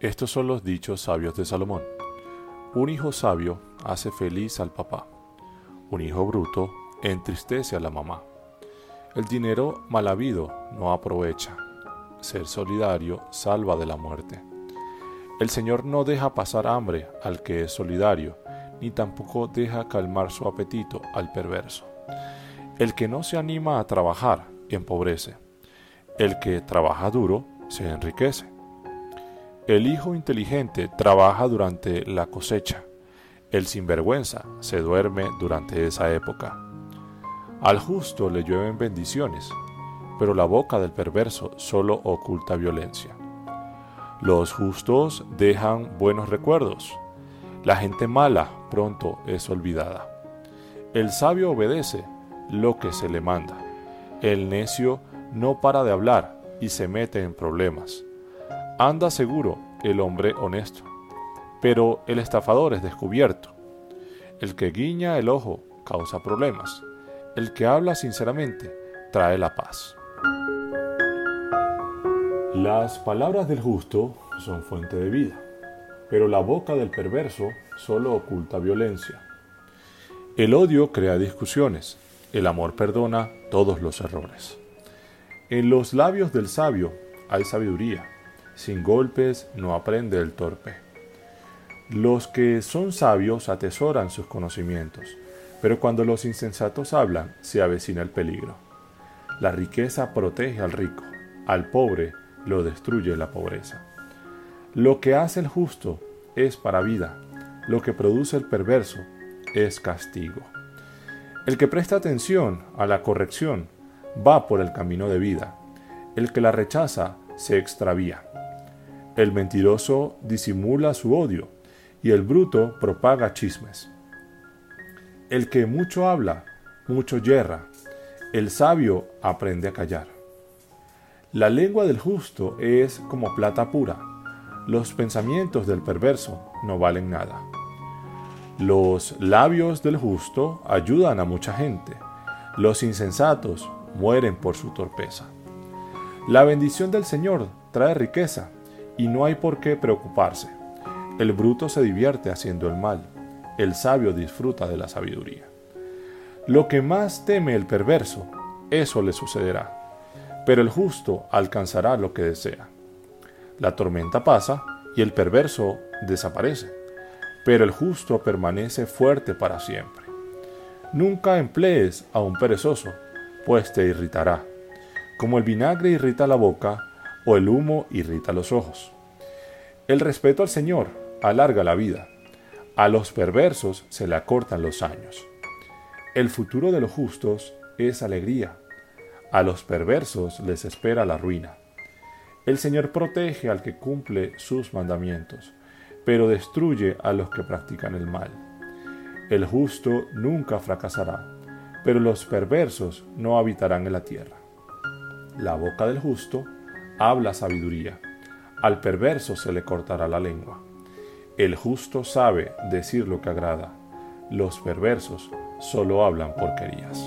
Estos 0.00 0.30
son 0.30 0.46
los 0.46 0.62
dichos 0.62 1.00
sabios 1.00 1.34
de 1.34 1.44
Salomón. 1.44 1.82
Un 2.72 2.88
hijo 2.88 3.10
sabio 3.10 3.58
hace 3.84 4.12
feliz 4.12 4.60
al 4.60 4.70
papá. 4.70 5.08
Un 5.90 6.00
hijo 6.02 6.24
bruto 6.24 6.70
entristece 7.02 7.74
a 7.74 7.80
la 7.80 7.90
mamá. 7.90 8.22
El 9.16 9.24
dinero 9.24 9.82
mal 9.88 10.06
habido 10.06 10.54
no 10.72 10.92
aprovecha. 10.92 11.56
Ser 12.20 12.46
solidario 12.46 13.22
salva 13.32 13.74
de 13.74 13.86
la 13.86 13.96
muerte. 13.96 14.40
El 15.40 15.50
Señor 15.50 15.84
no 15.84 16.04
deja 16.04 16.32
pasar 16.32 16.68
hambre 16.68 17.08
al 17.24 17.42
que 17.42 17.64
es 17.64 17.72
solidario, 17.72 18.38
ni 18.80 18.92
tampoco 18.92 19.48
deja 19.48 19.88
calmar 19.88 20.30
su 20.30 20.46
apetito 20.46 21.02
al 21.12 21.32
perverso. 21.32 21.86
El 22.78 22.94
que 22.94 23.08
no 23.08 23.24
se 23.24 23.36
anima 23.36 23.80
a 23.80 23.86
trabajar 23.88 24.46
empobrece. 24.68 25.36
El 26.20 26.38
que 26.38 26.60
trabaja 26.60 27.10
duro 27.10 27.44
se 27.66 27.88
enriquece. 27.88 28.57
El 29.68 29.86
hijo 29.86 30.14
inteligente 30.14 30.88
trabaja 30.96 31.46
durante 31.46 32.06
la 32.06 32.24
cosecha. 32.24 32.84
El 33.50 33.66
sinvergüenza 33.66 34.46
se 34.60 34.80
duerme 34.80 35.26
durante 35.38 35.86
esa 35.86 36.10
época. 36.10 36.58
Al 37.60 37.78
justo 37.78 38.30
le 38.30 38.44
llueven 38.44 38.78
bendiciones, 38.78 39.50
pero 40.18 40.32
la 40.32 40.46
boca 40.46 40.78
del 40.78 40.92
perverso 40.92 41.50
solo 41.58 42.00
oculta 42.02 42.56
violencia. 42.56 43.14
Los 44.22 44.54
justos 44.54 45.26
dejan 45.36 45.98
buenos 45.98 46.30
recuerdos. 46.30 46.98
La 47.62 47.76
gente 47.76 48.08
mala 48.08 48.48
pronto 48.70 49.18
es 49.26 49.50
olvidada. 49.50 50.08
El 50.94 51.12
sabio 51.12 51.50
obedece 51.50 52.06
lo 52.48 52.78
que 52.78 52.90
se 52.90 53.10
le 53.10 53.20
manda. 53.20 53.58
El 54.22 54.48
necio 54.48 55.00
no 55.34 55.60
para 55.60 55.84
de 55.84 55.92
hablar 55.92 56.40
y 56.58 56.70
se 56.70 56.88
mete 56.88 57.22
en 57.22 57.34
problemas. 57.34 58.02
Anda 58.80 59.10
seguro 59.10 59.58
el 59.84 60.00
hombre 60.00 60.32
honesto, 60.34 60.84
pero 61.60 62.02
el 62.06 62.18
estafador 62.18 62.74
es 62.74 62.82
descubierto. 62.82 63.54
El 64.40 64.54
que 64.54 64.70
guiña 64.70 65.18
el 65.18 65.28
ojo 65.28 65.62
causa 65.84 66.22
problemas. 66.22 66.82
El 67.36 67.52
que 67.52 67.66
habla 67.66 67.94
sinceramente 67.94 68.72
trae 69.12 69.38
la 69.38 69.54
paz. 69.54 69.96
Las 72.54 72.98
palabras 72.98 73.48
del 73.48 73.60
justo 73.60 74.14
son 74.44 74.62
fuente 74.62 74.96
de 74.96 75.10
vida, 75.10 75.40
pero 76.10 76.28
la 76.28 76.40
boca 76.40 76.74
del 76.74 76.90
perverso 76.90 77.48
solo 77.76 78.14
oculta 78.14 78.58
violencia. 78.58 79.20
El 80.36 80.54
odio 80.54 80.92
crea 80.92 81.18
discusiones, 81.18 81.98
el 82.32 82.46
amor 82.46 82.74
perdona 82.74 83.30
todos 83.50 83.80
los 83.80 84.00
errores. 84.00 84.58
En 85.50 85.70
los 85.70 85.94
labios 85.94 86.32
del 86.32 86.48
sabio 86.48 86.92
hay 87.28 87.44
sabiduría, 87.44 88.04
sin 88.58 88.82
golpes 88.82 89.48
no 89.54 89.72
aprende 89.72 90.18
el 90.18 90.32
torpe. 90.32 90.74
Los 91.90 92.26
que 92.26 92.60
son 92.60 92.90
sabios 92.90 93.48
atesoran 93.48 94.10
sus 94.10 94.26
conocimientos, 94.26 95.16
pero 95.62 95.78
cuando 95.78 96.04
los 96.04 96.24
insensatos 96.24 96.92
hablan 96.92 97.36
se 97.40 97.62
avecina 97.62 98.02
el 98.02 98.10
peligro. 98.10 98.56
La 99.40 99.52
riqueza 99.52 100.12
protege 100.12 100.60
al 100.60 100.72
rico, 100.72 101.04
al 101.46 101.70
pobre 101.70 102.12
lo 102.46 102.64
destruye 102.64 103.16
la 103.16 103.30
pobreza. 103.30 103.86
Lo 104.74 105.00
que 105.00 105.14
hace 105.14 105.38
el 105.38 105.46
justo 105.46 106.00
es 106.34 106.56
para 106.56 106.80
vida, 106.80 107.16
lo 107.68 107.80
que 107.80 107.92
produce 107.92 108.36
el 108.36 108.44
perverso 108.44 108.98
es 109.54 109.78
castigo. 109.78 110.42
El 111.46 111.58
que 111.58 111.68
presta 111.68 111.94
atención 111.94 112.64
a 112.76 112.86
la 112.86 113.04
corrección 113.04 113.68
va 114.26 114.48
por 114.48 114.60
el 114.60 114.72
camino 114.72 115.08
de 115.08 115.20
vida, 115.20 115.54
el 116.16 116.32
que 116.32 116.40
la 116.40 116.50
rechaza 116.50 117.14
se 117.36 117.56
extravía. 117.56 118.24
El 119.18 119.32
mentiroso 119.32 120.16
disimula 120.22 120.94
su 120.94 121.18
odio 121.18 121.48
y 122.04 122.12
el 122.12 122.22
bruto 122.22 122.78
propaga 122.78 123.32
chismes. 123.34 123.90
El 125.28 125.50
que 125.50 125.66
mucho 125.66 126.08
habla, 126.08 126.44
mucho 126.86 127.18
yerra. 127.18 127.66
El 128.32 128.48
sabio 128.48 129.06
aprende 129.20 129.66
a 129.66 129.72
callar. 129.72 130.06
La 131.32 131.50
lengua 131.50 131.84
del 131.84 131.98
justo 131.98 132.58
es 132.60 133.00
como 133.08 133.34
plata 133.34 133.72
pura. 133.72 133.98
Los 134.68 134.92
pensamientos 134.92 135.66
del 135.66 135.82
perverso 135.82 136.52
no 136.62 136.78
valen 136.78 137.10
nada. 137.10 137.42
Los 138.60 139.16
labios 139.18 139.82
del 139.82 139.96
justo 139.96 140.62
ayudan 140.64 141.18
a 141.18 141.24
mucha 141.24 141.54
gente. 141.54 141.96
Los 142.56 142.84
insensatos 142.84 143.68
mueren 143.96 144.36
por 144.36 144.54
su 144.54 144.70
torpeza. 144.70 145.24
La 146.28 146.44
bendición 146.44 146.92
del 146.92 147.04
Señor 147.04 147.48
trae 147.72 147.94
riqueza 147.94 148.50
y 148.98 149.08
no 149.08 149.24
hay 149.24 149.36
por 149.36 149.60
qué 149.60 149.76
preocuparse. 149.76 150.48
El 151.18 151.32
bruto 151.32 151.68
se 151.68 151.80
divierte 151.80 152.30
haciendo 152.30 152.68
el 152.68 152.76
mal, 152.76 153.06
el 153.56 153.74
sabio 153.74 154.12
disfruta 154.12 154.68
de 154.68 154.76
la 154.76 154.88
sabiduría. 154.88 155.44
Lo 156.46 156.68
que 156.68 156.82
más 156.82 157.24
teme 157.24 157.54
el 157.54 157.66
perverso, 157.66 158.26
eso 158.70 159.00
le 159.02 159.12
sucederá, 159.12 159.94
pero 160.44 160.60
el 160.60 160.68
justo 160.68 161.26
alcanzará 161.30 161.96
lo 161.96 162.12
que 162.12 162.22
desea. 162.22 162.68
La 163.58 163.74
tormenta 163.74 164.22
pasa 164.24 164.62
y 164.94 165.02
el 165.02 165.12
perverso 165.12 165.78
desaparece, 166.06 166.70
pero 167.44 167.64
el 167.64 167.70
justo 167.70 168.22
permanece 168.22 168.86
fuerte 168.86 169.34
para 169.34 169.58
siempre. 169.60 170.04
Nunca 170.92 171.38
emplees 171.38 172.06
a 172.12 172.20
un 172.20 172.34
perezoso, 172.34 172.90
pues 173.44 173.72
te 173.72 173.84
irritará. 173.84 174.44
Como 175.18 175.36
el 175.36 175.44
vinagre 175.44 175.90
irrita 175.90 176.26
la 176.26 176.36
boca, 176.36 176.87
o 177.28 177.36
el 177.36 177.46
humo 177.50 177.86
irrita 177.90 178.32
los 178.32 178.52
ojos. 178.52 178.90
El 179.86 180.00
respeto 180.00 180.42
al 180.42 180.48
Señor 180.48 180.88
alarga 181.22 181.62
la 181.62 181.74
vida, 181.74 182.08
a 182.74 182.88
los 182.88 183.12
perversos 183.12 183.84
se 183.90 184.06
le 184.06 184.14
acortan 184.14 184.62
los 184.62 184.80
años. 184.80 185.26
El 186.14 186.30
futuro 186.30 186.72
de 186.72 186.80
los 186.80 186.90
justos 186.90 187.52
es 187.76 188.02
alegría, 188.02 188.56
a 189.30 189.42
los 189.42 189.62
perversos 189.62 190.40
les 190.40 190.64
espera 190.64 191.04
la 191.04 191.18
ruina. 191.18 191.58
El 192.46 192.56
Señor 192.56 192.92
protege 192.92 193.50
al 193.50 193.60
que 193.60 193.76
cumple 193.76 194.32
sus 194.38 194.72
mandamientos, 194.72 195.52
pero 196.06 196.28
destruye 196.28 196.96
a 197.02 197.12
los 197.12 197.28
que 197.28 197.42
practican 197.42 197.94
el 197.94 198.06
mal. 198.06 198.30
El 199.28 199.44
justo 199.44 200.06
nunca 200.14 200.60
fracasará, 200.60 201.26
pero 201.84 202.00
los 202.00 202.24
perversos 202.24 203.04
no 203.18 203.36
habitarán 203.36 203.86
en 203.86 203.92
la 203.92 204.02
tierra. 204.02 204.38
La 205.36 205.56
boca 205.56 205.86
del 205.86 205.98
justo 205.98 206.46
habla 206.98 207.34
sabiduría. 207.34 208.00
Al 208.62 208.80
perverso 208.80 209.36
se 209.36 209.52
le 209.52 209.62
cortará 209.62 210.08
la 210.08 210.18
lengua. 210.18 210.60
El 211.36 211.54
justo 211.54 212.02
sabe 212.02 212.52
decir 212.70 213.06
lo 213.06 213.20
que 213.20 213.30
agrada. 213.30 213.72
Los 214.30 214.58
perversos 214.60 215.30
solo 215.60 216.04
hablan 216.04 216.34
porquerías. 216.34 216.98